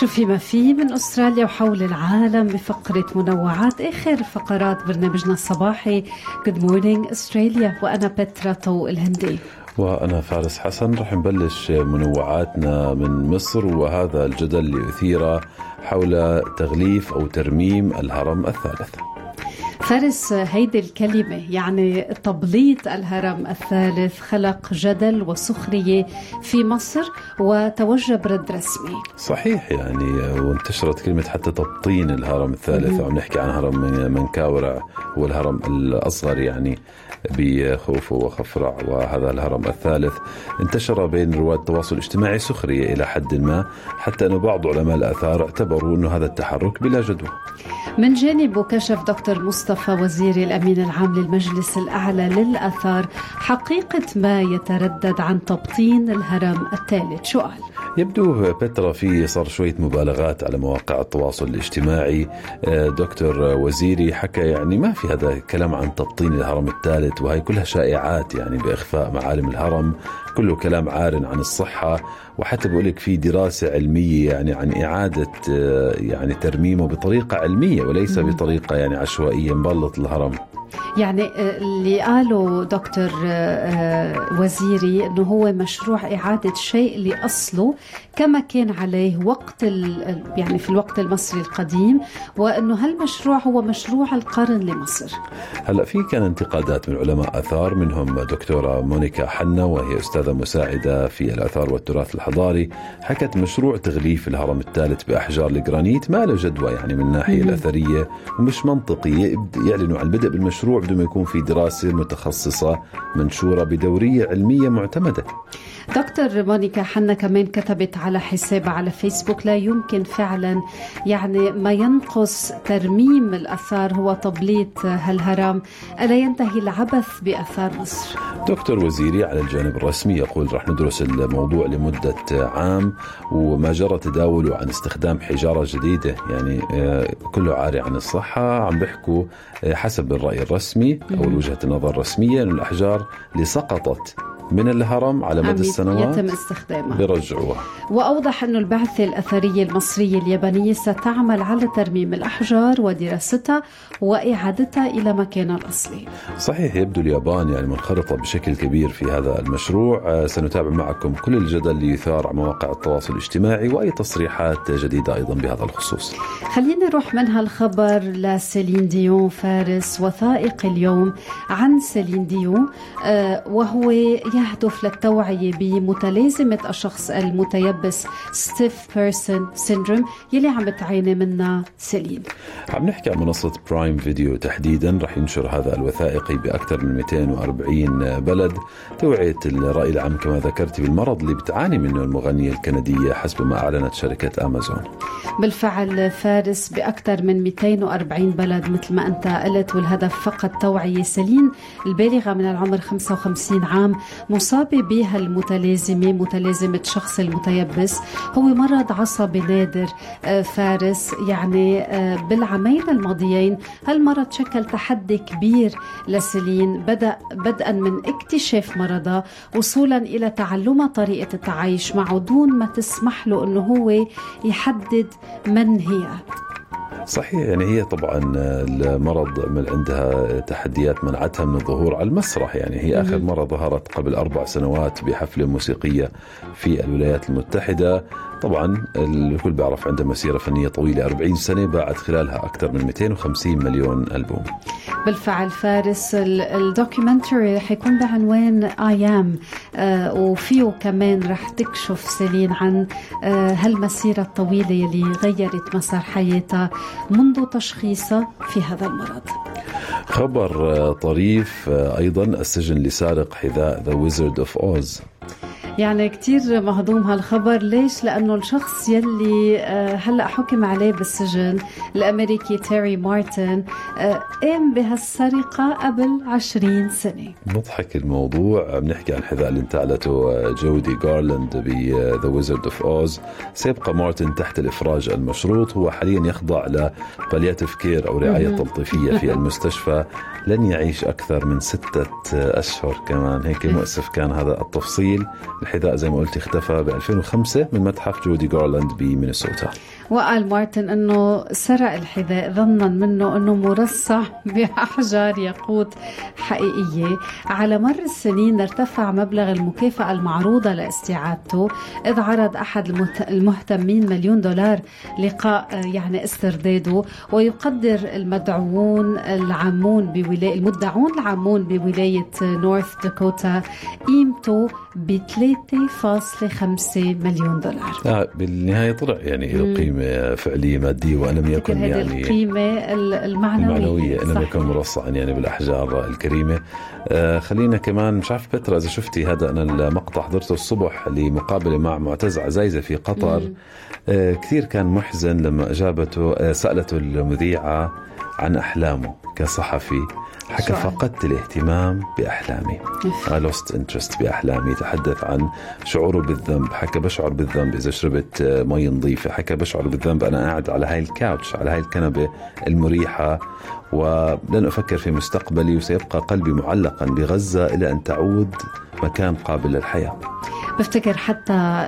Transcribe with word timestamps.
شوفي 0.00 0.24
ما 0.24 0.36
في 0.36 0.74
من 0.74 0.92
أستراليا 0.92 1.44
وحول 1.44 1.82
العالم 1.82 2.46
بفقرة 2.46 3.06
منوعات 3.14 3.80
آخر 3.80 4.16
فقرات 4.16 4.86
برنامجنا 4.86 5.32
الصباحي 5.32 6.04
Good 6.46 6.64
Morning 6.64 7.06
Australia 7.06 7.78
وأنا 7.82 8.08
بترا 8.08 8.52
طو 8.52 8.88
الهندي. 8.88 9.38
وأنا 9.78 10.20
فارس 10.20 10.58
حسن 10.58 10.94
رح 10.94 11.12
نبلش 11.12 11.70
منوعاتنا 11.70 12.94
من 12.94 13.30
مصر 13.30 13.66
وهذا 13.66 14.24
الجدل 14.24 14.58
اللي 14.58 14.88
أثير 14.88 15.40
حول 15.82 16.42
تغليف 16.58 17.12
أو 17.12 17.26
ترميم 17.26 17.92
الهرم 17.92 18.46
الثالث. 18.46 18.94
فارس 19.80 20.32
هيدي 20.32 20.78
الكلمة 20.78 21.42
يعني 21.50 22.02
تبليط 22.02 22.88
الهرم 22.88 23.46
الثالث 23.46 24.20
خلق 24.20 24.72
جدل 24.72 25.22
وسخرية 25.22 26.06
في 26.42 26.64
مصر 26.64 27.02
وتوجب 27.40 28.26
رد 28.26 28.52
رسمي. 28.52 28.94
صحيح 29.16 29.72
يعني 29.72 30.40
وانتشرت 30.40 31.00
كلمة 31.00 31.22
حتى 31.22 31.50
تبطين 31.50 32.10
الهرم 32.10 32.52
الثالث 32.52 33.00
عم 33.00 33.16
نحكي 33.16 33.38
عن 33.38 33.50
هرم 33.50 33.80
منكاورع 34.12 34.82
هو 35.18 35.26
الهرم 35.26 35.60
الأصغر 35.66 36.38
يعني 36.38 36.78
بخوفو 37.38 38.16
وخفرع 38.16 38.76
وهذا 38.88 39.30
الهرم 39.30 39.66
الثالث 39.66 40.12
انتشر 40.60 41.06
بين 41.06 41.34
رواد 41.34 41.58
التواصل 41.58 41.96
الاجتماعي 41.96 42.38
سخرية 42.38 42.92
إلى 42.92 43.06
حد 43.06 43.34
ما 43.34 43.64
حتى 43.98 44.26
أن 44.26 44.38
بعض 44.38 44.66
علماء 44.66 44.96
الآثار 44.96 45.42
اعتبروا 45.42 45.96
أن 45.96 46.06
هذا 46.06 46.26
التحرك 46.26 46.82
بلا 46.82 47.00
جدوى. 47.00 47.28
من 47.98 48.14
جانبه 48.14 48.62
كشف 48.62 49.02
دكتور 49.06 49.42
مصطفى 49.42 49.67
وزيري 49.94 50.44
الأمين 50.44 50.82
العام 50.84 51.14
للمجلس 51.14 51.78
الأعلى 51.78 52.28
للآثار 52.28 53.06
حقيقة 53.36 54.06
ما 54.16 54.40
يتردد 54.40 55.20
عن 55.20 55.44
تبطين 55.44 56.10
الهرم 56.10 56.66
الثالث 56.72 57.24
شو 57.24 57.40
قال؟ 57.40 57.67
يبدو 57.98 58.52
بترا 58.52 58.92
في 58.92 59.26
صار 59.26 59.48
شوية 59.48 59.74
مبالغات 59.78 60.44
على 60.44 60.58
مواقع 60.58 61.00
التواصل 61.00 61.48
الاجتماعي. 61.48 62.28
آه، 62.64 62.88
دكتور 62.88 63.40
وزيري 63.40 64.14
حكى 64.14 64.40
يعني 64.40 64.78
ما 64.78 64.92
في 64.92 65.08
هذا 65.08 65.38
كلام 65.38 65.74
عن 65.74 65.94
تبطين 65.94 66.32
الهرم 66.32 66.68
الثالث 66.68 67.22
وهي 67.22 67.40
كلها 67.40 67.64
شائعات 67.64 68.34
يعني 68.34 68.58
بإخفاء 68.58 69.10
معالم 69.12 69.48
الهرم. 69.48 69.92
كله 70.36 70.56
كلام 70.56 70.88
عار 70.88 71.26
عن 71.26 71.38
الصحة. 71.38 72.00
وحتى 72.38 72.68
بقول 72.68 72.84
لك 72.84 72.98
في 72.98 73.16
دراسة 73.16 73.72
علمية 73.72 74.30
يعني 74.30 74.52
عن 74.52 74.82
إعادة 74.82 75.32
آه، 75.50 75.94
يعني 76.00 76.34
ترميمه 76.34 76.86
بطريقة 76.88 77.36
علمية 77.36 77.82
وليس 77.82 78.18
بطريقة 78.18 78.76
يعني 78.76 78.96
عشوائية 78.96 79.54
مبلط 79.54 79.98
الهرم. 79.98 80.32
يعني 80.96 81.22
آه، 81.22 81.58
اللي 81.58 82.00
قاله 82.00 82.64
دكتور 82.64 83.10
آه، 83.26 84.40
وزيري 84.40 85.06
إنه 85.06 85.22
هو 85.22 85.52
مشروع 85.52 86.14
إعادة 86.14 86.54
شيء 86.54 86.98
لأصله 86.98 87.74
كما 88.16 88.40
كان 88.40 88.70
عليه 88.70 89.24
وقت 89.24 89.62
يعني 90.36 90.58
في 90.58 90.70
الوقت 90.70 90.98
المصري 90.98 91.40
القديم 91.40 92.00
وإنه 92.36 92.74
هالمشروع 92.74 93.38
هو 93.38 93.62
مشروع 93.62 94.14
القرن 94.14 94.60
لمصر. 94.60 95.12
هلا 95.64 95.84
في 95.84 96.02
كان 96.02 96.22
انتقادات 96.22 96.88
من 96.88 96.96
علماء 96.96 97.38
آثار 97.38 97.74
منهم 97.74 98.20
دكتورة 98.20 98.80
مونيكا 98.80 99.26
حنا 99.26 99.64
وهي 99.64 99.98
أستاذة 99.98 100.32
مساعدة 100.32 101.08
في 101.08 101.34
الآثار 101.34 101.72
والتراث 101.72 102.14
الحضاري. 102.14 102.68
حكت 103.02 103.36
مشروع 103.36 103.76
تغليف 103.76 104.28
الهرم 104.28 104.60
الثالث 104.60 105.02
بأحجار 105.02 105.50
الجرانيت 105.50 106.10
ما 106.10 106.26
له 106.26 106.36
جدوى 106.36 106.72
يعني 106.72 106.94
من 106.94 107.00
الناحية 107.00 107.42
الأثرية 107.42 108.08
ومش 108.38 108.66
منطقي. 108.66 109.36
يعلنوا 109.66 109.98
عن 109.98 110.06
البدء 110.06 110.28
بالمشروع 110.28 110.77
بدون 110.78 110.96
ما 110.96 111.04
يكون 111.04 111.24
في 111.24 111.40
دراسة 111.40 111.88
متخصصة 111.92 112.78
منشورة 113.16 113.64
بدورية 113.64 114.28
علمية 114.28 114.68
معتمدة. 114.68 115.24
دكتور 115.96 116.42
مونيكا 116.42 116.82
حنا 116.82 117.14
كمان 117.14 117.46
كتبت 117.46 117.98
على 117.98 118.20
حساب 118.20 118.68
على 118.68 118.90
فيسبوك 118.90 119.46
لا 119.46 119.56
يمكن 119.56 120.02
فعلا 120.02 120.62
يعني 121.06 121.50
ما 121.50 121.72
ينقص 121.72 122.52
ترميم 122.64 123.34
الأثار 123.34 123.94
هو 123.94 124.14
تبليط 124.14 124.86
هالهرم. 124.86 125.62
ألا 126.00 126.16
ينتهي 126.18 126.58
العبث 126.58 127.20
بأثار 127.22 127.70
مصر؟ 127.80 128.18
دكتور 128.48 128.84
وزيري 128.84 129.24
على 129.24 129.40
الجانب 129.40 129.76
الرسمي 129.76 130.14
يقول 130.14 130.52
رح 130.54 130.68
ندرس 130.68 131.02
الموضوع 131.02 131.66
لمدة 131.66 132.14
عام 132.32 132.92
وما 133.32 133.72
جرى 133.72 133.98
تداوله 133.98 134.56
عن 134.56 134.68
استخدام 134.68 135.20
حجارة 135.20 135.66
جديدة. 135.68 136.14
يعني 136.30 136.60
آه، 136.72 137.08
كله 137.34 137.54
عاري 137.54 137.80
عن 137.80 137.96
الصحة 137.96 138.66
عم 138.66 138.78
بيحكوا 138.78 139.24
آه، 139.64 139.74
حسب 139.74 140.12
الرأي 140.12 140.42
الرسمي. 140.42 140.67
أو 141.14 141.24
وجهة 141.36 141.58
النظر 141.64 141.90
الرسمية 141.90 142.42
أن 142.42 142.50
الأحجار 142.50 143.06
اللي 143.34 143.44
سقطت 143.44 144.14
من 144.52 144.68
الهرم 144.68 145.24
على 145.24 145.42
مدى 145.42 145.60
السنوات 145.60 146.18
يتم 146.18 146.32
استخدامها 146.32 146.96
بيرجعوها 146.96 147.60
وأوضح 147.90 148.44
أن 148.44 148.56
البعثة 148.56 149.04
الأثرية 149.04 149.62
المصرية 149.62 150.18
اليابانية 150.18 150.72
ستعمل 150.72 151.42
على 151.42 151.68
ترميم 151.76 152.14
الأحجار 152.14 152.80
ودراستها 152.80 153.62
وإعادتها 154.00 154.86
إلى 154.90 155.12
مكانها 155.12 155.56
الأصلي 155.56 156.04
صحيح 156.38 156.76
يبدو 156.76 157.00
اليابان 157.00 157.48
يعني 157.48 157.66
منخرطة 157.66 158.16
بشكل 158.16 158.56
كبير 158.56 158.88
في 158.88 159.04
هذا 159.04 159.38
المشروع. 159.38 160.02
آه، 160.06 160.26
سنتابع 160.26 160.70
معكم 160.70 161.12
كل 161.12 161.36
الجدل 161.36 161.70
اللي 161.70 161.88
يثار 161.88 162.26
على 162.26 162.36
مواقع 162.36 162.72
التواصل 162.72 163.12
الاجتماعي 163.12 163.68
وأي 163.68 163.90
تصريحات 163.90 164.70
جديدة 164.70 165.14
أيضا 165.16 165.34
بهذا 165.34 165.64
الخصوص. 165.64 166.14
خلينا 166.54 166.86
نروح 166.88 167.14
من 167.14 167.28
هالخبر 167.28 167.98
لسيلين 167.98 168.88
ديون 168.88 169.28
فارس 169.28 170.00
وثائقي 170.00 170.66
اليوم 170.66 171.12
عن 171.50 171.80
سيلين 171.80 172.26
ديون 172.26 172.68
آه، 173.04 173.42
وهو 173.46 173.90
يهدف 174.38 174.84
للتوعية 174.84 175.52
بمتلازمة 175.52 176.58
الشخص 176.68 177.10
المتيبس 177.10 178.06
Stiff 178.32 178.98
Person 178.98 179.48
Syndrome 179.54 180.04
يلي 180.32 180.48
عم 180.48 180.68
تعاني 180.68 181.14
منها 181.14 181.64
سيلين. 181.78 182.22
عم 182.70 182.86
نحكي 182.86 183.10
عن 183.10 183.18
منصة 183.18 183.52
Prime 183.70 183.96
Video 183.96 184.36
تحديدا. 184.36 184.98
رح 185.02 185.18
ينشر 185.18 185.48
هذا 185.48 185.74
الوثائقي 185.76 186.36
بأكثر 186.36 186.84
من 186.84 186.94
240 186.96 188.20
بلد. 188.20 188.52
توعية 188.98 189.34
الرأي 189.46 189.90
العام 189.90 190.16
كما 190.16 190.38
ذكرت 190.38 190.80
بالمرض 190.80 191.20
اللي 191.22 191.34
بتعاني 191.34 191.78
منه 191.78 192.02
المغنية 192.04 192.52
الكندية 192.52 193.12
حسب 193.12 193.42
ما 193.46 193.58
أعلنت 193.58 193.94
شركة 193.94 194.46
أمازون 194.46 194.82
بالفعل 195.38 196.10
فارس 196.10 196.68
بأكثر 196.68 197.22
من 197.22 197.42
240 197.42 198.30
بلد 198.30 198.70
مثل 198.70 198.94
ما 198.94 199.06
أنت 199.06 199.26
قلت 199.26 199.74
والهدف 199.74 200.14
فقط 200.20 200.62
توعية 200.62 201.02
سيلين 201.02 201.50
البالغة 201.86 202.32
من 202.34 202.50
العمر 202.50 202.78
55 202.78 203.64
عام 203.64 203.94
مصابة 204.30 204.82
بها 204.82 205.16
المتلازمة 205.16 206.12
متلازمة 206.12 206.80
شخص 206.84 207.20
المتيبس. 207.20 207.98
هو 208.34 208.42
مرض 208.42 208.92
عصبي 208.92 209.40
نادر. 209.40 209.86
آه، 210.24 210.42
فارس 210.42 211.10
يعني 211.28 211.80
آه، 211.82 212.16
بالعامين 212.16 212.88
الماضيين 212.88 213.58
هالمرض 213.86 214.32
شكل 214.32 214.64
تحدي 214.64 215.18
كبير 215.18 215.74
لسيلين 216.08 216.80
بدأ 216.80 217.16
بدءا 217.32 217.72
من 217.72 218.06
اكتشاف 218.06 218.76
مرضها 218.76 219.24
وصولا 219.56 219.96
إلى 219.96 220.30
تعلمها 220.30 220.86
طريقة 220.86 221.34
التعايش 221.34 221.96
معه 221.96 222.18
دون 222.18 222.52
ما 222.52 222.66
تسمح 222.66 223.28
له 223.28 223.44
أنه 223.44 223.60
هو 223.60 224.06
يحدد 224.44 225.06
من 225.46 225.80
هي؟ 225.80 226.08
صحيح 227.06 227.40
يعني 227.40 227.64
هي 227.64 227.84
طبعا 227.84 228.20
المرض 228.36 229.48
من 229.50 229.68
عندها 229.68 230.40
تحديات 230.40 231.04
منعتها 231.04 231.44
من 231.46 231.54
الظهور 231.54 231.94
على 231.94 232.08
المسرح. 232.08 232.56
يعني 232.56 232.80
هي 232.80 233.00
آخر 233.00 233.18
مرة 233.18 233.44
ظهرت 233.44 233.94
قبل 233.94 234.14
أربع 234.14 234.44
سنوات 234.44 235.04
بحفلة 235.04 235.46
موسيقية 235.46 236.10
في 236.54 236.84
الولايات 236.84 237.30
المتحدة. 237.30 238.04
طبعا 238.42 238.84
الكل 238.96 239.50
بيعرف 239.52 239.88
عندها 239.88 240.06
مسيرة 240.06 240.38
فنية 240.38 240.68
طويلة. 240.68 241.04
40 241.04 241.34
سنة 241.36 241.66
باعت 241.66 241.96
خلالها 241.96 242.36
أكثر 242.44 242.72
من 242.72 242.84
250 242.84 243.58
مليون 243.64 244.02
ألبوم. 244.14 244.44
بالفعل 245.06 245.50
فارس 245.50 246.14
ال 246.14 246.26
documentary 246.26 247.60
حيكون 247.60 247.98
بعنوان 247.98 248.64
ام 248.64 249.36
آه 249.76 250.14
وفيه 250.14 250.72
كمان 250.80 251.22
رح 251.30 251.48
تكشف 251.48 252.00
سيلين 252.00 252.52
عن 252.52 252.86
آه 253.24 253.52
هالمسيرة 253.52 254.20
الطويلة 254.20 254.70
يلي 254.72 255.12
غيرت 255.12 255.76
مسار 255.76 256.00
حياتها 256.00 256.70
منذ 257.10 257.44
تشخيصها 257.44 258.28
في 258.48 258.60
هذا 258.62 258.86
المرض. 258.86 259.22
خبر 260.06 260.92
طريف 260.92 261.68
أيضا 261.72 262.24
السجن 262.24 262.76
لسارق 262.76 263.34
حذاء 263.34 263.82
The 263.82 263.94
Wizard 263.94 264.38
of 264.38 264.58
Oz 264.58 265.00
يعني 265.78 266.08
كتير 266.08 266.60
مهضوم 266.60 267.02
هالخبر. 267.02 267.56
ليش؟ 267.62 268.04
لأنه 268.04 268.34
الشخص 268.34 268.88
يلي 268.88 269.58
آه، 269.58 269.94
هلأ 269.96 270.26
حكم 270.26 270.64
عليه 270.64 270.92
بالسجن 270.92 271.58
الأمريكي 271.96 272.56
تيري 272.58 272.96
مارتن 272.96 273.64
آه، 273.98 274.22
قام 274.42 274.74
بهالسرقة 274.74 275.74
قبل 275.74 276.08
عشرين 276.26 276.90
سنة. 276.90 277.32
مضحك 277.46 277.96
الموضوع. 277.96 278.78
بنحكي 278.78 279.12
عن 279.12 279.18
الحذاء 279.18 279.48
اللي 279.48 279.60
انتعلته 279.60 280.32
آه، 280.32 280.50
جودي 280.62 280.94
جارلاند 281.02 281.56
ب 281.56 281.68
The 282.22 282.28
Wizard 282.28 282.64
of 282.64 282.82
Oz 282.82 283.20
سيبقى 283.54 283.94
مارتن 283.94 284.34
تحت 284.34 284.58
الإفراج 284.58 285.08
المشروط. 285.08 285.76
هو 285.76 285.90
حاليا 285.90 286.26
يخضع 286.26 286.66
ل 286.66 286.76
palliative 286.76 287.74
care 287.74 288.08
أو 288.08 288.18
رعاية 288.18 288.48
تلطيفية 288.56 289.18
في 289.18 289.32
المستشفى. 289.38 290.04
لن 290.46 290.62
يعيش 290.70 291.04
أكثر 291.04 291.46
من 291.46 291.60
ستة 291.60 292.06
أشهر 292.34 292.96
كمان. 293.08 293.42
هيك 293.46 293.66
مؤسف 293.66 294.08
كان 294.08 294.32
هذا 294.32 294.60
التفصيل. 294.60 295.26
الحذاء 295.68 295.96
زي 295.96 296.10
ما 296.10 296.16
قلت 296.16 296.36
اختفى 296.36 296.82
ب 296.82 296.88
2005 296.88 297.68
من 297.72 297.80
متحف 297.80 298.24
جودي 298.24 298.46
جارلاند 298.46 298.92
بمينيسوتا. 298.92 299.70
وقال 300.10 300.48
مارتن 300.48 300.90
إنه 300.90 301.44
سرق 301.52 301.92
الحذاء 301.92 302.52
ظنا 302.52 302.88
منه 302.88 303.36
إنه 303.36 303.54
مرصع 303.54 304.22
بأحجار 304.54 305.38
ياقوت 305.38 305.94
حقيقية. 306.36 307.18
على 307.46 307.78
مر 307.78 307.98
السنين 308.04 308.60
ارتفع 308.60 309.12
مبلغ 309.12 309.52
المكافأة 309.52 310.12
المعروضة 310.12 310.72
لاستعادته 310.72 311.68
إذ 312.06 312.20
عرض 312.20 312.56
أحد 312.56 312.88
المهتمين 313.30 314.10
مليون 314.10 314.40
دولار 314.40 314.80
لقاء 315.18 315.86
يعني 315.94 316.24
استرداده. 316.24 317.02
ويقدر 317.32 317.98
المدعوون 318.14 319.18
العامون 319.18 320.04
بولايه 320.06 320.54
المدعون 320.54 321.18
العامون 321.18 321.62
بولاية 321.62 322.30
نورث 322.42 322.94
داكوتا 323.02 323.62
قيمته 324.06 324.68
ب 324.96 325.18
3.5 325.66 326.96
مليون 326.96 327.60
دولار. 327.60 327.92
آه 328.06 328.28
بالنهاية 328.34 328.92
طلع 328.92 329.16
يعني 329.20 329.56
القيمة 329.56 329.74
قيمة 329.74 330.34
فعلية 330.34 330.78
مادية 330.78 331.16
وأن 331.16 331.38
لم 331.38 331.52
يكن 331.52 331.78
يعني 331.78 332.20
القيمة 332.22 332.60
المعنوية 332.60 333.24
المعنوية 333.24 334.22
إن 334.22 334.28
لم 334.28 334.42
يكن 334.42 334.60
مرصعا 334.60 335.08
يعني 335.08 335.32
بالأحجار 335.32 336.08
الكريمة. 336.08 336.60
آه 337.08 337.38
خلينا 337.38 337.76
كمان 337.76 338.14
مش 338.14 338.30
عارف 338.32 338.56
بترا 338.56 338.76
إذا 338.76 338.88
شفتي 338.88 339.26
هذا 339.26 339.50
أنا 339.50 339.62
المقطع 339.88 340.22
حضرته 340.22 340.52
الصبح 340.52 341.08
لمقابلة 341.08 341.78
مع 341.78 341.98
معتز 341.98 342.38
عزايزة 342.38 342.80
في 342.80 342.96
قطر. 342.96 343.42
آه 344.08 344.32
كثير 344.34 344.64
كان 344.64 344.86
محزن 344.86 345.36
لما 345.36 345.70
أجابته 345.70 346.32
آه 346.32 346.52
سألته 346.52 346.96
المذيعة 346.96 347.92
عن 348.38 348.56
أحلامه 348.56 349.14
كصحفي 349.36 350.00
حكى 350.50 350.72
فقدت 350.72 351.24
الاهتمام 351.24 352.00
بأحلامي. 352.18 352.78
I 353.26 353.50
lost 353.50 353.74
interest 353.74 354.18
بأحلامي 354.18 354.74
تحدث 354.74 355.24
عن 355.24 355.48
شعوره 355.84 356.20
بالذنب 356.20 356.72
حكى 356.72 356.98
بشعر 356.98 357.28
بالذنب 357.28 357.74
إذا 357.74 357.90
شربت 357.90 358.42
مي 358.66 358.88
نظيفة 358.88 359.30
حكى 359.30 359.56
بشعر 359.56 359.88
بالذنب 359.88 360.24
أنا 360.24 360.50
قاعد 360.50 360.70
على 360.70 360.86
هاي 360.86 360.98
الكاوتش 360.98 361.56
على 361.56 361.70
هاي 361.70 361.78
الكنبة 361.78 362.28
المريحة 362.66 363.38
ولن 363.92 364.66
أفكر 364.66 364.98
في 364.98 365.10
مستقبلي 365.10 365.76
وسيبقى 365.76 366.18
قلبي 366.18 366.52
معلقا 366.52 367.06
بغزة 367.06 367.66
إلى 367.66 367.92
أن 367.92 368.02
تعود 368.02 368.54
مكان 369.02 369.34
قابل 369.34 369.70
للحياة. 369.72 370.16
بفتكر 370.78 371.16
حتى 371.16 371.86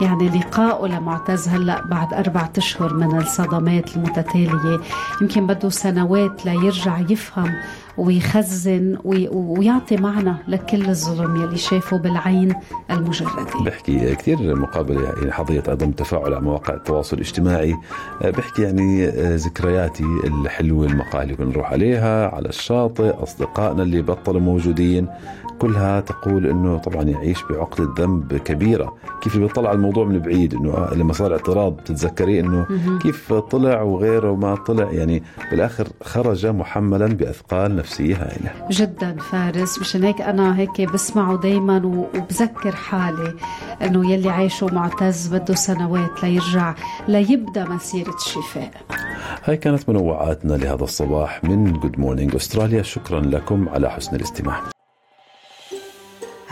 يعني 0.00 0.28
لقائه 0.28 0.86
لمعتز 0.86 1.48
هلأ 1.48 1.86
بعد 1.86 2.14
أربعة 2.14 2.52
أشهر 2.58 2.94
من 2.94 3.18
الصدمات 3.18 3.96
المتتالية. 3.96 4.80
يمكن 5.22 5.46
بده 5.46 5.68
سنوات 5.68 6.46
ليرجع 6.46 6.98
يفهم 6.98 7.54
ويخزن 7.98 8.98
ويعطي 9.04 9.96
معنى 9.96 10.34
لكل 10.48 10.88
الظلم 10.88 11.42
يلي 11.42 11.56
شافه 11.56 11.96
بالعين 11.96 12.54
المجردة. 12.90 13.46
بحكي 13.64 14.14
كثير 14.14 14.56
مقابلة 14.56 15.02
يعني 15.02 15.32
حظيت 15.32 15.68
أيضا 15.68 15.86
تفاعل 15.86 16.24
على 16.24 16.40
مواقع 16.40 16.74
التواصل 16.74 17.16
الاجتماعي. 17.16 17.76
بحكي 18.24 18.62
يعني 18.62 19.06
ذكرياتي 19.36 20.04
الحلوة 20.24 20.86
المقاهي 20.86 21.22
اللي 21.22 21.34
كنا 21.34 21.46
نروح 21.50 21.72
عليها 21.72 22.34
على 22.34 22.48
الشاطئ 22.48 23.22
أصدقائنا 23.22 23.82
اللي 23.82 24.02
بطلوا 24.02 24.40
موجودين. 24.40 25.08
كلها 25.58 26.00
تقول 26.00 26.46
إنه 26.46 26.78
طبعا 26.78 27.02
يعيش 27.02 27.42
بعقدة 27.50 27.94
ذنب 27.98 28.36
كبيرة. 28.36 28.96
كيف 29.20 29.38
بيطلع 29.38 29.72
الموضوع 29.72 30.04
من 30.04 30.18
بعيد 30.18 30.54
إنه 30.54 30.70
آه 30.70 30.94
لما 30.94 31.12
صار 31.12 31.32
اعتراض 31.32 31.76
بتتذكري 31.76 32.40
إنه 32.40 32.66
كيف 33.02 33.32
طلع 33.32 33.82
وغيره 33.82 34.30
وما 34.30 34.54
طلع. 34.54 34.90
يعني 34.92 35.22
بالآخر 35.50 35.88
خرج 36.02 36.46
محملا 36.46 37.06
بأثقال 37.06 37.76
نفسية 37.76 38.16
هائلة. 38.16 38.50
جدا 38.70 39.16
فارس. 39.16 39.78
مشان 39.80 40.04
هيك 40.04 40.20
أنا 40.20 40.58
هيك 40.58 40.80
بسمعه 40.92 41.36
دائما 41.36 41.86
وبذكر 41.86 42.72
حالي 42.76 43.34
إنه 43.82 44.12
يلي 44.12 44.30
عايشه 44.30 44.66
معتز 44.72 45.28
بده 45.34 45.54
سنوات 45.54 46.24
ليرجع 46.24 46.74
ليبدأ 47.08 47.68
مسيرة 47.68 48.14
الشفاء. 48.14 48.70
هاي 49.44 49.56
كانت 49.56 49.88
منوعاتنا 49.88 50.52
لهذا 50.54 50.84
الصباح 50.84 51.44
من 51.44 51.72
Good 51.72 51.98
Morning 51.98 52.34
Australia 52.34 52.82
شكرا 52.82 53.20
لكم 53.20 53.68
على 53.68 53.90
حسن 53.90 54.16
الاستماع. 54.16 54.75